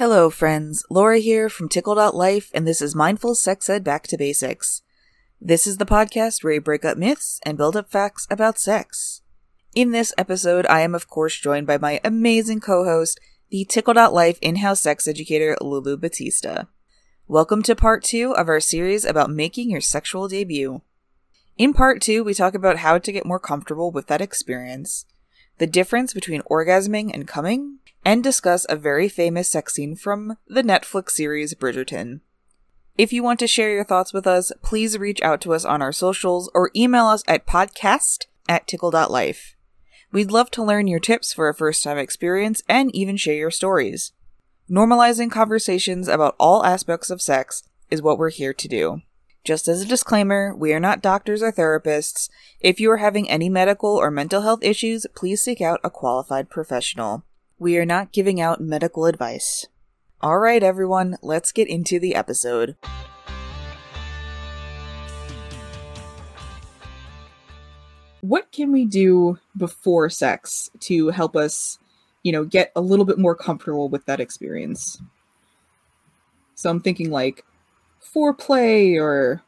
[0.00, 0.82] Hello, friends.
[0.88, 4.80] Laura here from Tickle.life, and this is Mindful Sex Ed Back to Basics.
[5.38, 9.20] This is the podcast where we break up myths and build up facts about sex.
[9.74, 13.20] In this episode, I am, of course, joined by my amazing co host,
[13.50, 16.64] the Tickle.life in house sex educator, Lulu Batista.
[17.28, 20.80] Welcome to part two of our series about making your sexual debut.
[21.58, 25.04] In part two, we talk about how to get more comfortable with that experience,
[25.60, 30.62] the difference between orgasming and coming, and discuss a very famous sex scene from the
[30.62, 32.20] Netflix series Bridgerton.
[32.96, 35.82] If you want to share your thoughts with us, please reach out to us on
[35.82, 39.54] our socials or email us at podcast at tickle.life.
[40.10, 43.50] We'd love to learn your tips for a first time experience and even share your
[43.50, 44.12] stories.
[44.70, 49.02] Normalizing conversations about all aspects of sex is what we're here to do.
[49.50, 52.30] Just as a disclaimer, we are not doctors or therapists.
[52.60, 56.48] If you are having any medical or mental health issues, please seek out a qualified
[56.48, 57.24] professional.
[57.58, 59.66] We are not giving out medical advice.
[60.22, 62.76] Alright, everyone, let's get into the episode.
[68.20, 71.80] What can we do before sex to help us,
[72.22, 75.02] you know, get a little bit more comfortable with that experience?
[76.54, 77.44] So I'm thinking like
[78.02, 79.42] foreplay or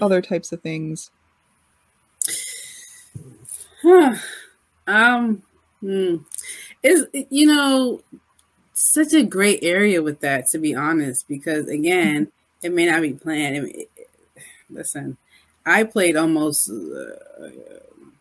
[0.00, 1.10] other types of things.
[3.82, 4.16] Huh.
[4.88, 5.42] Um,
[5.80, 6.16] hmm.
[6.82, 8.00] is you know
[8.72, 13.12] such a great area with that to be honest because again it may not be
[13.12, 13.84] planned I mean,
[14.70, 15.18] listen
[15.66, 17.48] i played almost uh,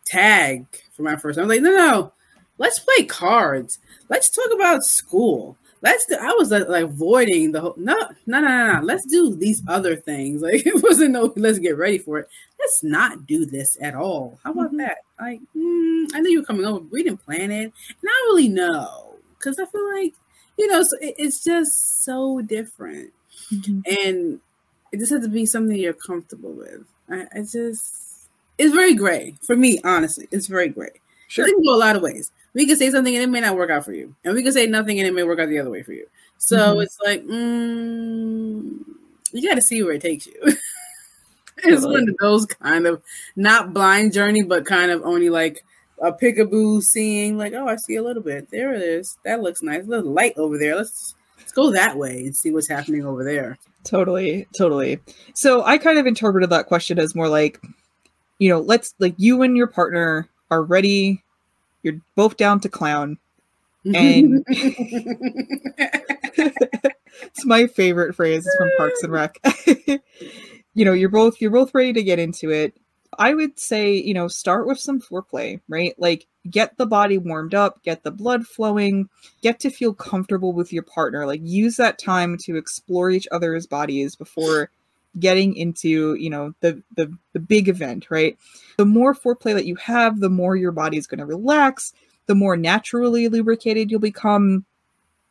[0.06, 2.12] tag for my first time i'm like no no
[2.58, 3.80] let's play cards
[4.10, 7.96] let's talk about school let's do, i was like, like avoiding the whole no
[8.26, 11.78] no no no no let's do these other things like it wasn't no let's get
[11.78, 12.30] ready for it
[12.60, 14.78] let's not do this at all how about mm-hmm.
[14.78, 18.26] that like mm, i knew you were coming over we didn't plan it and i
[18.28, 20.14] really know because i feel like
[20.58, 23.14] you know, so it, it's just so different.
[23.54, 23.80] Mm-hmm.
[23.86, 24.40] And
[24.92, 26.84] it just has to be something you're comfortable with.
[27.10, 28.28] I, I, just,
[28.58, 30.28] it's very gray for me, honestly.
[30.32, 31.00] It's very gray.
[31.28, 31.48] Sure.
[31.48, 32.32] It can go a lot of ways.
[32.58, 34.16] We can say something and it may not work out for you.
[34.26, 36.08] And we can say nothing and it may work out the other way for you.
[36.40, 36.82] So mm-hmm.
[36.82, 38.80] it's like, mm,
[39.32, 40.34] you got to see where it takes you.
[41.58, 43.04] it's one of those kind of
[43.36, 45.64] not blind journey, but kind of only like
[46.02, 48.50] a peekaboo seeing like, oh, I see a little bit.
[48.50, 49.20] There it is.
[49.24, 49.84] That looks nice.
[49.84, 50.78] A little light over there.
[50.78, 53.60] Let's let's go that way and see what's happening over there.
[53.84, 55.00] Totally, totally.
[55.36, 57.62] So I kind of interpreted that question as more like,
[58.40, 61.24] you know, let's like you and your partner are ready.
[61.84, 63.18] You're both down to clown.
[63.96, 65.06] And it's
[67.46, 69.40] my favorite phrase from Parks and Rec.
[70.74, 72.74] you know, you're both you're both ready to get into it
[73.18, 75.96] I would say, you know, start with some foreplay, right?
[75.98, 79.10] Like get the body warmed up, get the blood flowing,
[79.42, 81.26] get to feel comfortable with your partner.
[81.26, 84.70] Like use that time to explore each other's bodies before
[85.20, 88.38] getting into, you know, the the the big event, right?
[88.78, 91.94] The more foreplay that you have, the more your body is going to relax,
[92.26, 94.66] the more naturally lubricated you'll become.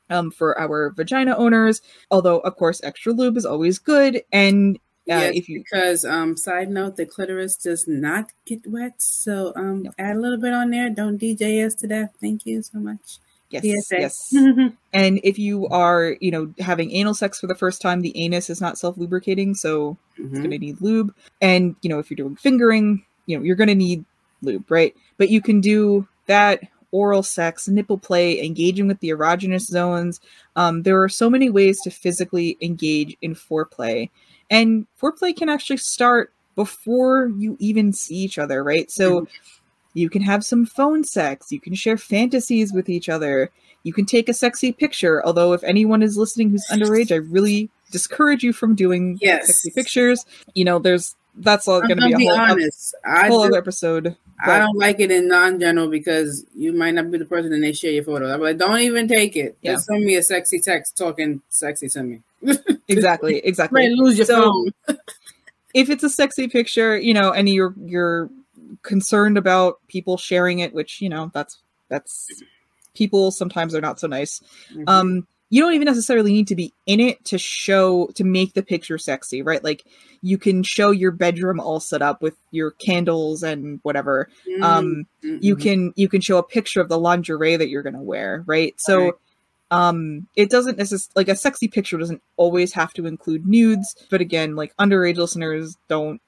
[0.09, 1.83] Um, for our vagina owners,
[2.13, 4.79] although of course extra lube is always good, and
[5.11, 9.53] uh, yes, if you because um side note the clitoris does not get wet so
[9.55, 9.93] um no.
[9.99, 13.21] add a little bit on there don't dj us to death thank you so much
[13.51, 14.01] yes PSA.
[14.01, 14.35] yes
[14.93, 18.51] and if you are you know having anal sex for the first time the anus
[18.51, 20.27] is not self-lubricating so mm-hmm.
[20.27, 23.57] it's going to need lube and you know if you're doing fingering you know you're
[23.57, 24.05] going to need
[24.43, 26.61] lube right but you can do that
[26.93, 30.21] oral sex nipple play engaging with the erogenous zones
[30.55, 34.09] um, there are so many ways to physically engage in foreplay
[34.51, 38.91] and foreplay can actually start before you even see each other, right?
[38.91, 39.61] So mm-hmm.
[39.97, 43.51] You can have some phone sex, you can share fantasies with each other,
[43.83, 45.25] you can take a sexy picture.
[45.25, 49.47] Although, if anyone is listening who's underage, I really discourage you from doing yes.
[49.47, 50.25] sexy pictures.
[50.55, 52.95] You know, there's that's all going to be a whole, honest.
[53.07, 54.17] Other, whole other episode.
[54.45, 54.53] But.
[54.53, 57.73] I don't like it in non-general because you might not be the person and they
[57.73, 58.33] share your photo.
[58.33, 59.57] I'm like, don't even take it.
[59.63, 59.73] Yeah.
[59.73, 62.23] Just send me a sexy text talking sexy to me.
[62.89, 63.89] exactly, exactly.
[63.95, 64.99] lose your so, phone.
[65.75, 68.31] if it's a sexy picture, you know, and you're you're
[68.83, 72.29] concerned about people sharing it, which you know that's that's
[72.95, 74.41] people sometimes are not so nice.
[74.73, 74.85] Mm-hmm.
[74.87, 78.63] Um, you don't even necessarily need to be in it to show to make the
[78.63, 79.63] picture sexy, right?
[79.63, 79.85] Like
[80.23, 84.29] you can show your bedroom all set up with your candles and whatever.
[84.49, 84.63] Mm-hmm.
[84.63, 85.63] Um, you mm-hmm.
[85.63, 88.75] can you can show a picture of the lingerie that you're gonna wear, right?
[88.79, 89.05] So.
[89.05, 89.13] Right
[89.71, 94.21] um it doesn't necessarily like a sexy picture doesn't always have to include nudes but
[94.21, 96.21] again like underage listeners don't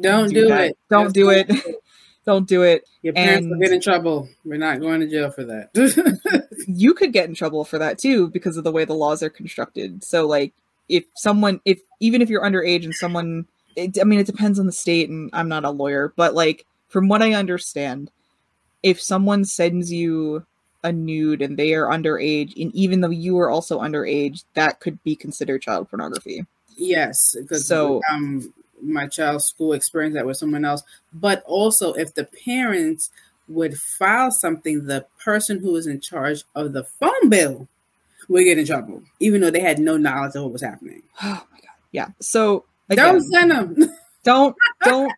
[0.00, 0.78] don't do, do it.
[0.90, 1.50] Don't Just do it.
[2.24, 2.88] Don't do it.
[3.02, 4.28] Your parents and, will get in trouble.
[4.44, 5.70] We're not going to jail for that.
[6.66, 9.28] You could get in trouble for that too because of the way the laws are
[9.28, 10.02] constructed.
[10.02, 10.54] So like
[10.88, 13.46] if someone if even if you're underage and someone
[13.76, 16.64] it, I mean it depends on the state and I'm not a lawyer, but like
[16.88, 18.10] from what I understand,
[18.82, 20.46] if someone sends you
[20.82, 25.02] a nude and they are underage and even though you are also underage, that could
[25.02, 26.46] be considered child pornography.
[26.76, 30.82] Yes, because So- um, my child's school experienced that with someone else.
[31.12, 33.10] But also, if the parents
[33.48, 37.68] would file something, the person who is in charge of the phone bill
[38.28, 41.02] would get in trouble, even though they had no knowledge of what was happening.
[41.22, 41.76] Oh my god.
[41.92, 42.08] Yeah.
[42.20, 43.76] So Don't send them.
[44.24, 45.12] don't don't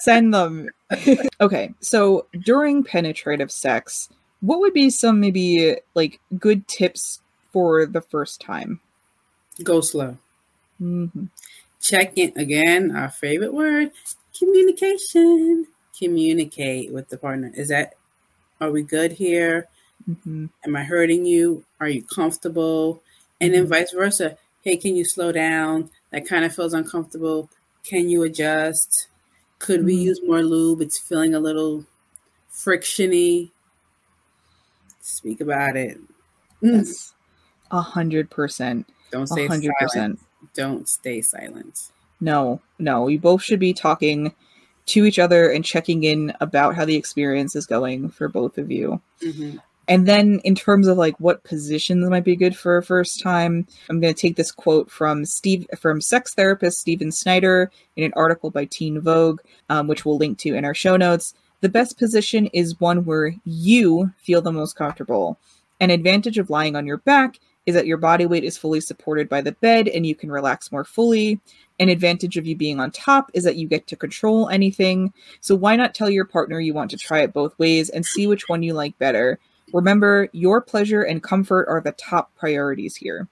[0.00, 0.68] send them.
[1.40, 4.08] okay, so during penetrative sex,
[4.40, 7.20] what would be some maybe like good tips
[7.52, 8.80] for the first time?
[9.62, 10.16] Go slow.
[10.78, 11.06] hmm
[11.88, 12.94] Check in again.
[12.94, 13.92] Our favorite word:
[14.38, 15.66] communication.
[15.98, 17.50] Communicate with the partner.
[17.54, 17.94] Is that?
[18.60, 19.68] Are we good here?
[20.04, 21.64] hmm Am I hurting you?
[21.80, 23.02] Are you comfortable?
[23.40, 24.36] And then vice versa.
[24.62, 25.90] Hey, can you slow down?
[26.10, 27.48] That kind of feels uncomfortable.
[27.84, 29.08] Can you adjust?
[29.60, 30.02] Could we Mhm.
[30.02, 30.82] use more lube?
[30.82, 31.86] It's feeling a little
[32.52, 33.50] frictiony.
[35.00, 35.98] Speak about it.
[36.62, 37.12] Mm.
[37.70, 38.86] A hundred percent.
[39.10, 40.18] Don't A stay hundred percent.
[40.54, 41.90] Don't stay silent.
[42.20, 43.08] No, no.
[43.08, 44.34] You both should be talking
[44.86, 48.70] to each other and checking in about how the experience is going for both of
[48.70, 49.00] you.
[49.22, 49.56] hmm
[49.86, 53.66] And then in terms of like what positions might be good for a first time,
[53.88, 58.12] I'm going to take this quote from Steve from sex therapist Stephen Snyder in an
[58.16, 61.34] article by Teen Vogue, um, which we'll link to in our show notes.
[61.60, 65.38] The best position is one where you feel the most comfortable.
[65.80, 67.38] An advantage of lying on your back
[67.68, 70.72] is that your body weight is fully supported by the bed and you can relax
[70.72, 71.38] more fully.
[71.78, 75.12] An advantage of you being on top is that you get to control anything.
[75.40, 78.26] So why not tell your partner you want to try it both ways and see
[78.26, 79.38] which one you like better?
[79.74, 83.28] Remember, your pleasure and comfort are the top priorities here.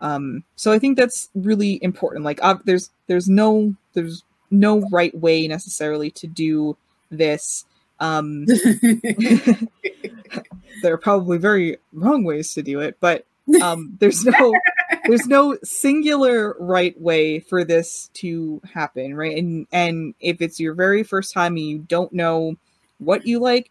[0.00, 2.24] Um, so I think that's really important.
[2.24, 6.76] Like, uh, there's there's no there's no right way necessarily to do
[7.08, 7.64] this.
[8.00, 8.46] Um,
[10.82, 13.26] there are probably very wrong ways to do it, but
[13.62, 14.54] um, there's no
[15.06, 19.36] there's no singular right way for this to happen, right?
[19.36, 22.56] And and if it's your very first time and you don't know
[22.98, 23.70] what you like,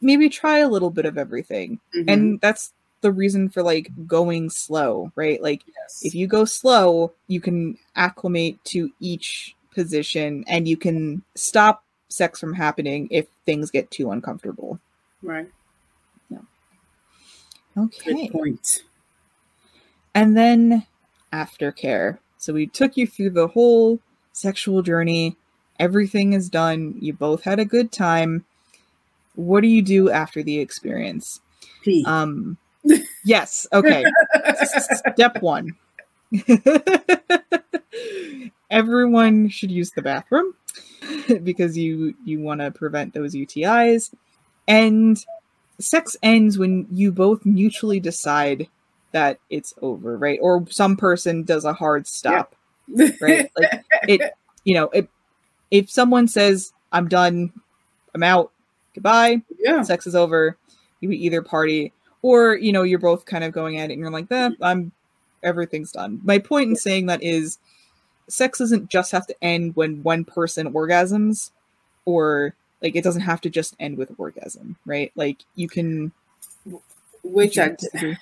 [0.00, 1.80] maybe try a little bit of everything.
[1.94, 2.04] Mhm.
[2.08, 5.42] And that's the reason for like going slow, right?
[5.42, 6.00] Like Yes.
[6.04, 12.38] if you go slow, you can acclimate to each position and you can stop sex
[12.40, 14.78] from happening if things get too uncomfortable.
[15.22, 15.48] right.
[16.28, 16.38] Yeah.
[17.76, 18.26] Okay.
[18.26, 18.82] Good point.
[20.14, 20.86] And then
[21.32, 22.18] aftercare.
[22.38, 24.00] So we took you through the whole
[24.32, 25.36] sexual journey.
[25.78, 26.96] Everything is done.
[27.00, 28.44] You both had a good time.
[29.34, 31.40] What do you do after the experience?
[31.82, 32.04] P.
[32.06, 32.56] Um
[33.24, 34.04] yes, okay.
[35.14, 35.76] Step 1.
[38.70, 40.54] Everyone should use the bathroom
[41.42, 44.14] because you you want to prevent those UTIs.
[44.66, 45.22] And
[45.78, 48.68] sex ends when you both mutually decide
[49.12, 50.38] that it's over, right?
[50.42, 52.54] Or some person does a hard stop,
[52.88, 53.50] right?
[53.56, 55.08] Like it, you know, it,
[55.70, 57.52] if someone says, I'm done,
[58.14, 58.52] I'm out,
[58.94, 59.82] goodbye, yeah.
[59.82, 60.56] sex is over,
[61.00, 64.10] you either party, or, you know, you're both kind of going at it and you're
[64.10, 64.92] like, eh, I'm,
[65.42, 66.20] everything's done.
[66.24, 67.58] My point in saying that is
[68.28, 71.50] sex doesn't just have to end when one person orgasms,
[72.04, 75.12] or like it doesn't have to just end with orgasm, right?
[75.14, 76.12] Like you can.
[77.22, 78.16] Which I, disagree?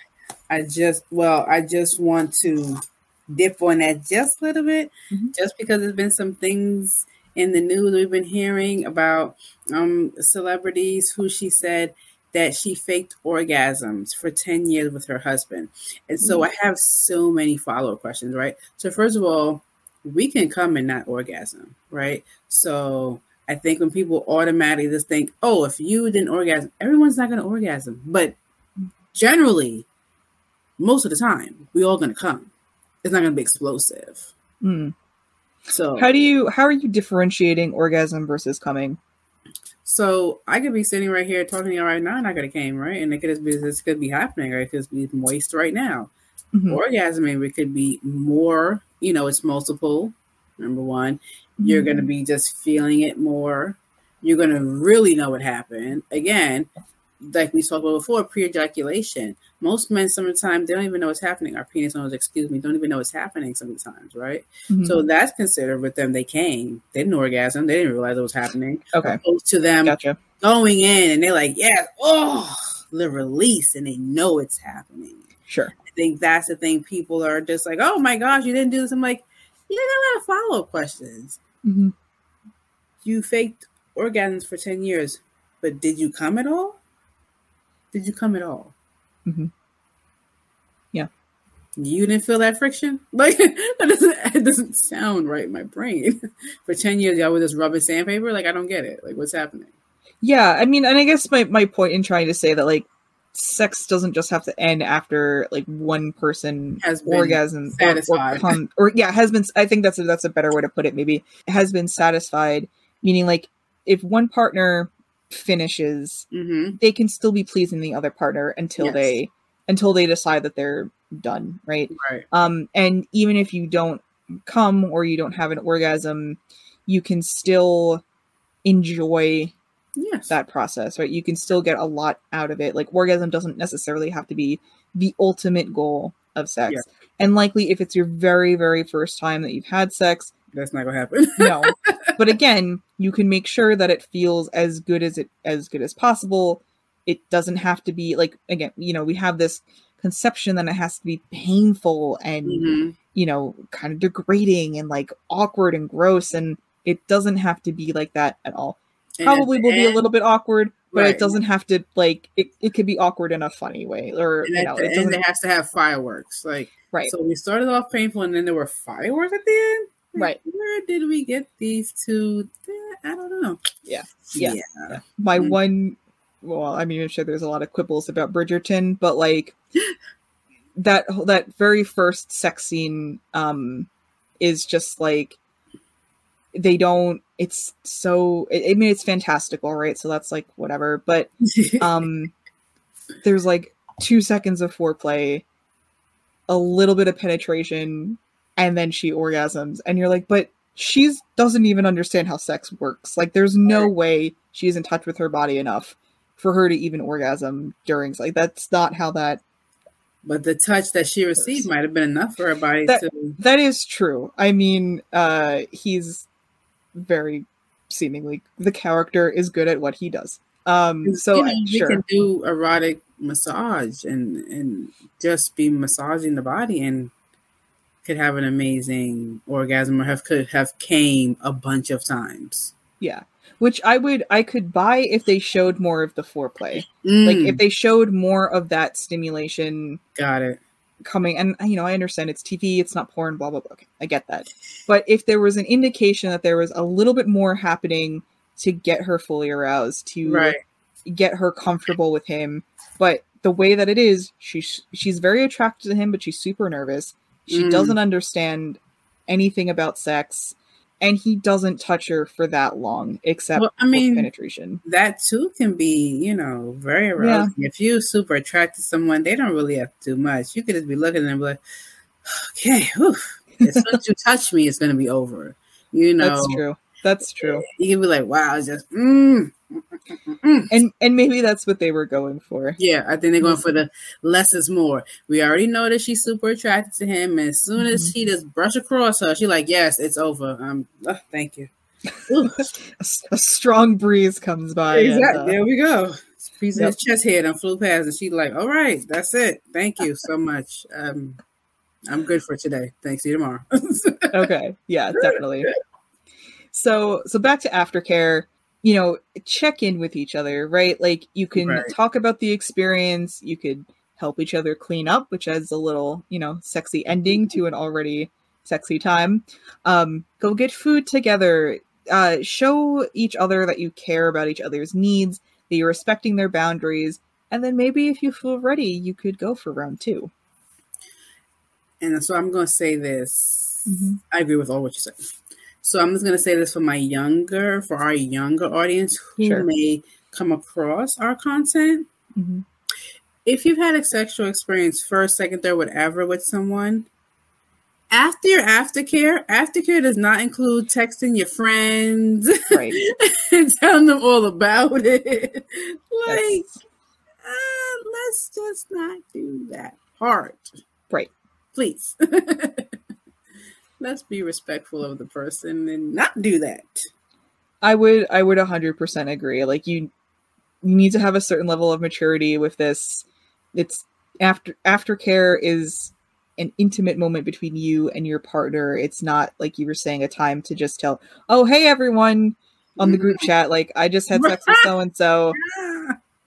[0.50, 2.78] I just, well, I just want to
[3.34, 5.36] dip on that just a little bit, Mhm.
[5.36, 9.36] just because there's been some things in the news we've been hearing about
[9.72, 11.94] um, celebrities who she said
[12.32, 15.68] that she faked orgasms for 10 years with her husband.
[16.08, 18.56] And so I have so many follow up questions, right?
[18.78, 19.62] So, first of all,
[20.04, 22.24] we can come and not orgasm, right?
[22.48, 27.28] So, I think when people automatically just think, oh, if you didn't orgasm, everyone's not
[27.30, 28.00] going to orgasm.
[28.04, 28.34] But
[29.14, 29.86] generally,
[30.78, 32.50] most of the time, we all going to come.
[33.04, 34.32] It's not going to be explosive.
[34.62, 34.94] Mm.
[35.62, 36.48] So, How do you?
[36.48, 38.98] How are you differentiating orgasm versus coming?
[39.84, 42.44] So I could be sitting right here talking to you right now, and I could
[42.44, 44.62] have came right, and it could be this could be happening, right?
[44.62, 46.10] It could be moist right now.
[46.54, 46.76] Mhm.
[46.78, 48.82] Orgasming, it could be more.
[49.00, 50.12] You know, it's multiple.
[50.58, 51.20] Number one,
[51.58, 53.78] you're going to be just feeling it more.
[54.20, 56.02] You're going to really know what happened.
[56.10, 56.68] Again,
[57.32, 59.36] like we talked about before, pre-ejaculation.
[59.60, 61.56] Most men, sometimes they don't even know what's happening.
[61.56, 64.44] Our penis owners, excuse me, don't even know what's happening sometimes, right?
[64.68, 64.86] Mhm.
[64.86, 66.12] So that's considered with them.
[66.12, 68.82] They came, they didn't orgasm, they didn't realize it was happening.
[68.94, 70.16] okay, Opposed to them gotcha.
[70.40, 72.54] going in and they're like, yeah, oh,
[72.92, 75.16] the release and they know it's happening.
[75.44, 75.74] Sure.
[75.86, 76.84] I think that's the thing.
[76.84, 79.24] People are just like, "Oh my gosh, you didn't do this." I'm like,
[79.68, 81.40] "You got a lot of follow up questions.
[81.66, 81.88] Mm-hmm.
[83.02, 85.20] You faked orgasms for ten years,
[85.60, 86.78] but did you come at all?
[87.92, 88.74] Did you come at all?
[89.28, 89.46] Mm-hmm.
[90.92, 91.08] Yeah.
[91.76, 93.00] You didn't feel that friction?
[93.12, 96.20] Like that doesn't it doesn't sound right in my brain.
[96.66, 98.32] for ten years, y'all were just rubbing sandpaper.
[98.32, 99.00] Like I don't get it.
[99.02, 99.68] Like what's happening?
[100.20, 102.86] Yeah, I mean, and I guess my my point in trying to say that like
[103.32, 107.70] sex doesn't just have to end after like one person Has been orgasm or, or,
[107.70, 108.40] satisfied.
[108.40, 110.86] come, or yeah has been i think that's a, that's a better way to put
[110.86, 112.68] it maybe has been satisfied
[113.00, 113.48] meaning like
[113.86, 114.90] if one partner
[115.30, 116.76] finishes Mm-hmm.
[116.80, 118.94] they can still be pleasing the other partner until Yes.
[118.94, 119.30] they
[119.68, 122.24] until they decide that they're done right Right.
[122.32, 124.00] um and even if you don't
[124.44, 126.38] come or you don't have an orgasm
[126.86, 128.02] you can still
[128.64, 129.52] enjoy
[129.96, 130.28] Yes.
[130.28, 131.10] that process, right?
[131.10, 132.76] You can still get a lot out of it.
[132.76, 134.60] Like orgasm doesn't necessarily have to be
[134.94, 136.74] the ultimate goal of sex.
[136.76, 136.92] Yeah.
[137.18, 140.84] And likely if it's your very, very first time that you've had sex, That's not
[140.84, 141.26] gonna happen.
[141.40, 141.62] no.
[142.18, 145.82] but again, you can make sure that it feels as good as it as good
[145.82, 146.62] as possible.
[147.06, 149.62] It doesn't have to be like again, you know, we have this
[150.00, 152.96] conception that it has to be painful and Mhm.
[153.14, 157.72] you know, kind of degrading and like awkward and gross and it doesn't have to
[157.72, 158.78] be like that at all
[159.24, 161.10] probably will be a little bit awkward, but Right.
[161.14, 164.42] it doesn't have to like it, it could be awkward in a funny way or
[164.42, 166.44] And you know the it end, doesn't it has to have fireworks.
[166.44, 169.88] Like right So we started off painful, and then there were fireworks at the end.
[170.18, 170.54] Like, Right.
[170.54, 172.48] Where did we get these two?
[173.04, 173.58] I don't know.
[173.84, 174.02] Yeah.
[174.34, 174.54] Yeah.
[174.54, 175.00] Yeah.
[175.18, 175.48] my Mm.
[175.50, 175.96] one
[176.40, 179.56] well i mean i'm sure there's a lot of quibbles about bridgerton but like
[180.76, 183.88] that that very first sex scene um
[184.38, 185.36] is just like
[186.54, 191.28] they don't it's so i I mean it's fantastical right so that's like whatever but
[191.80, 192.32] um
[193.24, 195.42] there's like two seconds of foreplay
[196.48, 198.16] a little bit of penetration
[198.58, 203.16] and then she orgasms and you're like but she's doesn't even understand how sex works.
[203.16, 205.96] Like there's no way she's in touch with her body enough
[206.36, 209.40] for her to even orgasm during like that's not how that
[210.24, 213.10] but the touch that she received might have been enough for her body That- to.
[213.40, 214.32] that is true.
[214.38, 216.26] I mean uh he's
[216.94, 217.44] very
[217.88, 220.38] seemingly the character is good at what he does.
[220.66, 221.88] Um so you know, sure.
[221.88, 227.10] can do erotic massage and and just be massaging the body and
[228.08, 232.74] could have an amazing orgasm or have could have came a bunch of times.
[233.00, 233.22] Yeah.
[233.58, 236.84] Which I would I could buy if they showed more of the foreplay.
[237.04, 240.58] Like Mm, if they showed more of that stimulation got it.
[241.04, 243.72] coming and you know, I understand it's TV, it's not porn, blah blah blah.
[243.72, 244.48] Okay, I get that.
[244.86, 248.22] But if there was an indication that there was a little bit more happening
[248.58, 250.56] to get her fully aroused, to Right.
[251.14, 252.62] get her comfortable with him,
[252.98, 256.68] but the way that it is, she's she's very attracted to him, but she's super
[256.70, 257.14] nervous.
[257.48, 257.70] She Mm.
[257.70, 258.78] doesn't understand
[259.26, 260.54] anything about sex,
[261.00, 264.80] and he doesn't touch her for that long, except Well, I mean, penetration.
[264.86, 267.54] that too can be, you know, very arousing.
[267.58, 270.56] If you're super attracted to someone, they don't really have to do much.
[270.56, 271.60] You could just be looking at them like,
[272.52, 273.14] okay, whew.
[273.60, 275.54] as soon as you touch me, it's going to be over.
[275.92, 276.76] You know, That's true.
[277.02, 277.62] That's true.
[277.78, 279.52] you can be like, wow, it's just, mm,
[280.72, 282.74] And and maybe that's what they were going for.
[282.78, 283.90] yeah, I think they're going for the
[284.22, 285.04] less is more.
[285.28, 287.38] We already know that she's super attracted to him.
[287.38, 288.12] And as soon as Mhm.
[288.14, 290.56] she just brush across her, she's like, yes, it's over.
[290.60, 291.68] Um, oh, thank you.
[292.30, 292.48] a,
[293.32, 294.98] A, strong breeze comes by.
[295.00, 296.04] and, uh, there we go.
[296.04, 296.22] Of
[296.62, 296.86] Yep.
[296.86, 299.62] his chest hair and flew past, and she's like, "All right, that's it.
[299.72, 300.86] Thank you so much.
[300.94, 301.36] Um,
[302.08, 302.92] I'm good for today.
[303.02, 303.22] Thanks.
[303.24, 303.60] See you tomorrow."
[304.34, 305.64] okay yeah definitely
[306.72, 308.44] so so back to aftercare
[308.82, 311.88] you know check in with each other right like you can Right.
[311.90, 313.84] talk about the experience you could
[314.16, 317.74] help each other clean up which adds a little you know sexy ending to an
[317.74, 318.30] already
[318.64, 319.44] sexy time
[319.84, 321.78] um go get food together
[322.10, 326.48] uh show each other that you care about each other's needs that you're respecting their
[326.48, 327.20] boundaries
[327.50, 330.30] and then maybe if you feel ready you could go for round two
[332.00, 333.82] and so I'm going to say this.
[333.88, 334.20] Mhm.
[334.32, 335.14] I agree with all what you said.
[335.88, 339.46] So I'm just going to say this for my younger, for our younger audience who
[339.46, 339.64] Sure.
[339.64, 340.02] may
[340.32, 342.06] come across our content.
[342.38, 342.66] Mhm.
[343.46, 347.06] If you've had a sexual experience, first, second, third, whatever, with someone,
[348.10, 352.50] after your aftercare, aftercare does not include texting your friends.
[352.70, 352.92] right
[353.50, 355.54] and telling them all about it.
[356.26, 356.66] Like,
[357.46, 360.70] uh, let's just not do that part.
[361.10, 361.30] Right.
[361.74, 362.14] Please.
[364.00, 366.84] let's be respectful of the person and not do that.
[367.80, 369.64] I would I would 100% agree.
[369.64, 370.10] Like you
[370.82, 373.24] you need to have a certain level of maturity with this.
[373.74, 374.04] It's
[374.40, 376.12] after aftercare is
[376.58, 378.96] an intimate moment between you and your partner.
[378.96, 382.56] It's not like you were saying a time to just tell, "Oh, hey everyone,"
[382.98, 383.46] on the group mm-hmm.
[383.46, 385.52] chat like I just had sex with so and so.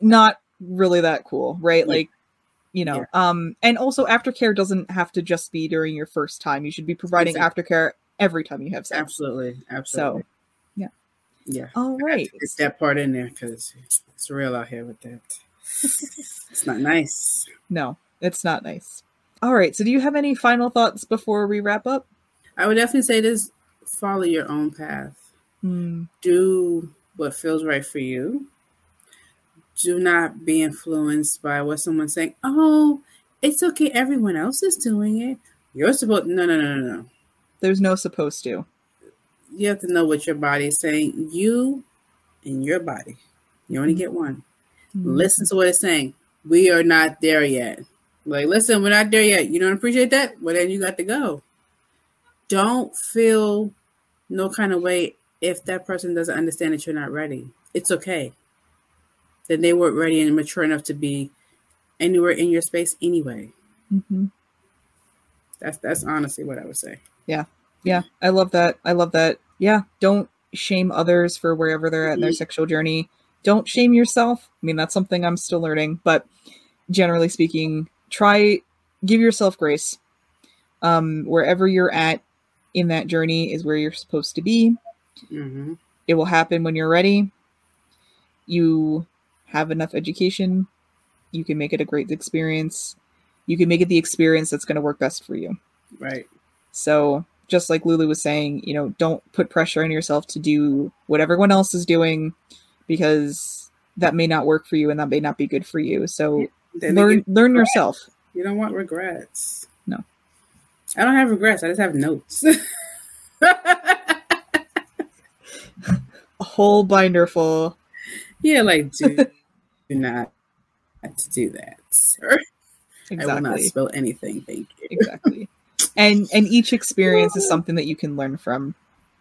[0.02, 1.88] Not really that cool, right?
[1.88, 2.10] Like
[2.74, 3.30] you know, Yeah.
[3.30, 6.66] um and also aftercare doesn't have to just be during your first time.
[6.66, 7.64] You should be providing Exactly.
[7.64, 9.00] aftercare every time you have sex.
[9.00, 10.24] Absolutely, absolutely.
[10.76, 10.88] yeah.
[11.46, 11.68] yeah.
[11.76, 12.30] All right.
[12.40, 13.74] Get that part in there because
[14.16, 15.20] it's real out here with that.
[15.84, 17.46] it's not nice.
[17.70, 19.04] No, it's not nice.
[19.42, 19.76] All right.
[19.76, 22.06] So, do you have any final thoughts before we wrap up?
[22.58, 23.52] I would definitely say this:
[23.86, 25.18] follow your own path.
[25.62, 26.04] Hmm.
[26.22, 28.48] Do what feels right for you.
[29.84, 32.36] Do not be influenced by what someone's saying.
[32.44, 33.02] Oh,
[33.42, 33.90] it's okay.
[33.92, 35.38] Everyone else is doing it.
[35.74, 36.28] You're supposed.
[36.28, 37.06] No, no, no, no, no.
[37.60, 38.66] There's no supposed to.
[39.56, 41.30] You have to know what your body is saying.
[41.32, 41.84] You
[42.44, 43.18] and your body.
[43.68, 44.44] You only get one.
[44.94, 45.16] Hmm.
[45.16, 46.14] Listen to what it's saying.
[46.46, 47.84] We are not there yet.
[48.26, 49.50] Like, listen, we're not there yet.
[49.50, 50.42] You don't appreciate that?
[50.42, 51.42] Well, then you got to go.
[52.48, 53.72] Don't feel
[54.30, 57.50] no kind of way if that person doesn't understand that you're not ready.
[57.74, 58.34] It's okay.
[59.52, 61.30] Then they weren't ready and mature enough to be
[62.00, 63.52] anywhere in your space anyway.
[63.92, 64.32] Mhm.
[65.60, 67.02] That's that's honestly what I would say.
[67.26, 67.44] Yeah,
[67.84, 68.80] yeah, I love that.
[68.86, 69.40] I love that.
[69.60, 72.36] Yeah, don't shame others for wherever they're at in their Mhm.
[72.38, 73.10] sexual journey.
[73.44, 74.48] Don't shame yourself.
[74.64, 76.26] I mean, that's something I'm still learning, but
[76.90, 78.62] generally speaking, try
[79.06, 79.98] give yourself grace.
[80.82, 82.24] Um, wherever you're at
[82.74, 84.78] in that journey is where you're supposed to be.
[85.28, 85.74] hmm
[86.08, 87.32] It will happen when you're ready.
[88.48, 89.06] You
[89.52, 90.68] have enough education.
[91.32, 92.96] You can make it a great experience.
[93.46, 95.58] You can make it the experience that's going to work best for you.
[96.00, 96.26] Right.
[96.72, 100.92] So, just like Lulu was saying, you know, don't put pressure on yourself to do
[101.08, 102.34] what everyone else is doing
[102.88, 106.08] because that may not work for you and that may not be good for you.
[106.08, 107.98] So, Then learn learn yourself.
[108.34, 109.68] you don't want regrets.
[109.86, 109.98] No.
[110.96, 111.64] I don't have regrets.
[111.64, 112.44] I just have notes.
[116.40, 117.78] A whole binder full.
[118.42, 119.26] yeah, like do,
[119.94, 120.32] do not
[121.18, 122.40] to do that, sir.
[123.12, 124.42] I will not spill anything.
[124.42, 124.88] Thank you.
[124.92, 125.50] exactly.
[125.98, 128.74] And and each experience is something that you can learn from.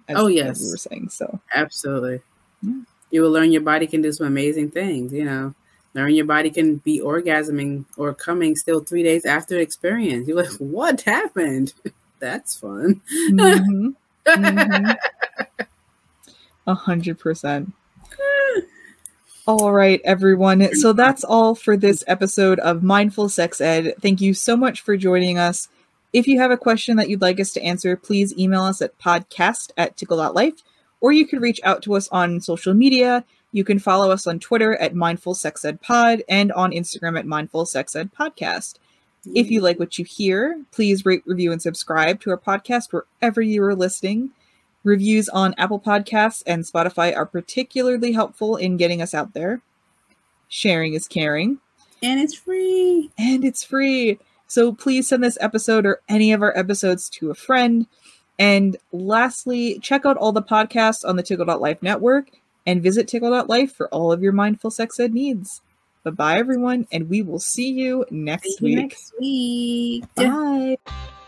[0.09, 0.61] As, Oh, as yes.
[0.62, 1.09] we were saying.
[1.11, 2.20] So, Absolutely.
[2.62, 2.80] Yeah.
[3.11, 5.12] You will learn your body can do some amazing things.
[5.12, 5.54] You know,
[5.94, 10.28] learn your body can be orgasming or coming still three days after experience.
[10.28, 11.74] You're like, what happened?
[12.20, 13.00] That's fun.
[13.30, 13.94] mhm,
[14.26, 14.96] mhm.
[16.66, 17.72] a hundred percent.
[19.46, 20.74] All right, everyone.
[20.76, 23.94] So that's all for this episode of Mindful Sex Ed.
[24.00, 25.68] Thank you so much for joining us.
[26.12, 28.98] If you have a question that you'd like us to answer, please email us at
[28.98, 30.62] podcast at tickle.life,
[31.00, 33.24] or you could reach out to us on social media.
[33.53, 37.26] You can follow us on Twitter at Mindful Sex Ed Pod and on Instagram at
[37.26, 38.74] Mindful Sex Ed Podcast.
[39.35, 43.40] If you like what you hear, please rate, review, and subscribe to our podcast wherever
[43.40, 44.31] you are listening.
[44.84, 49.60] Reviews on Apple Podcasts and Spotify are particularly helpful in getting us out there.
[50.48, 51.58] Sharing is caring,
[52.02, 53.10] and it's free.
[53.18, 54.18] and it's free.
[54.46, 57.86] So please send this episode or any of our episodes to a friend.
[58.38, 62.30] And lastly, check out all the podcasts on the Tickle.life network
[62.66, 65.60] and visit Tickle.life for all of your mindful sex ed needs.
[66.02, 68.76] Bye bye, everyone, and we will see you next See you week.
[68.78, 70.04] next week.
[70.16, 71.19] Bye.